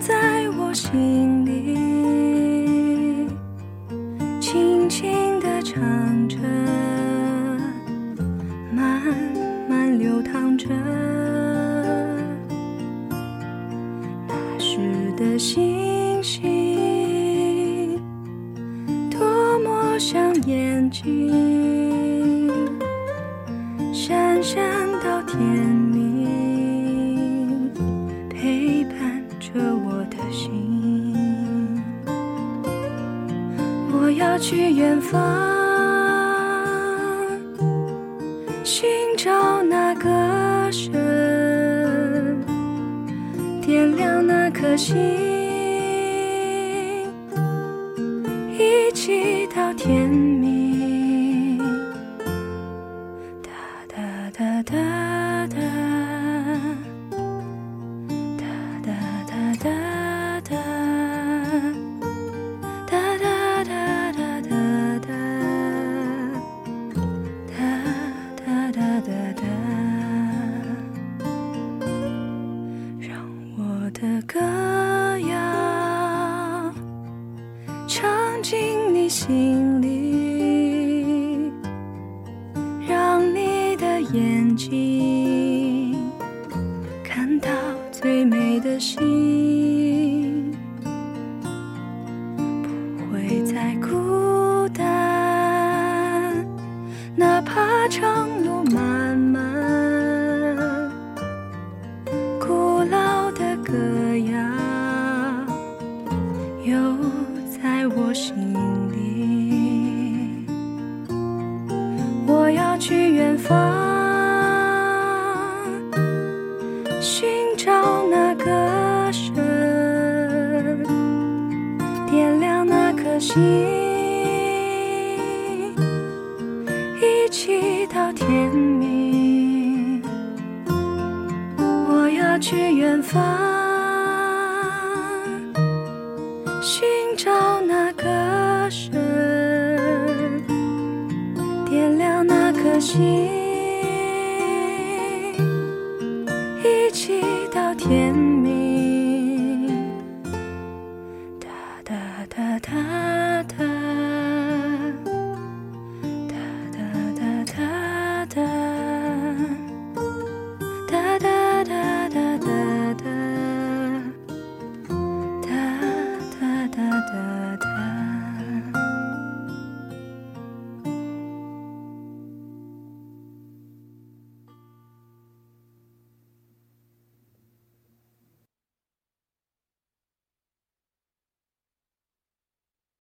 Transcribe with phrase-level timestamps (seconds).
[0.00, 1.76] 在我心里
[4.40, 5.82] 轻轻的唱
[6.28, 6.38] 着
[8.74, 9.02] 慢
[9.68, 10.68] 慢流淌着
[14.26, 18.00] 那时的星星
[19.10, 22.48] 多么像眼睛
[23.92, 24.62] 闪闪
[25.04, 26.11] 到天明
[34.22, 35.20] 要去远方，
[38.62, 40.08] 寻找那歌
[40.70, 40.92] 声，
[43.60, 44.96] 点亮那颗心，
[48.56, 50.61] 一起到天明。
[79.24, 81.52] 心里，
[82.88, 85.94] 让你的眼睛
[87.04, 87.48] 看到
[87.92, 90.50] 最美的星。
[92.96, 96.44] 不会再孤单，
[97.14, 98.71] 哪怕长路漫
[113.52, 113.60] 方，
[117.00, 117.70] 寻找
[118.10, 118.46] 那歌
[119.12, 119.34] 声。
[122.10, 123.42] 点亮那颗心，
[127.00, 130.02] 一起到天明。
[131.88, 133.22] 我要去远方，
[136.62, 136.82] 寻
[137.16, 138.04] 找那歌
[138.70, 138.92] 声，
[141.68, 143.28] 点亮那颗心，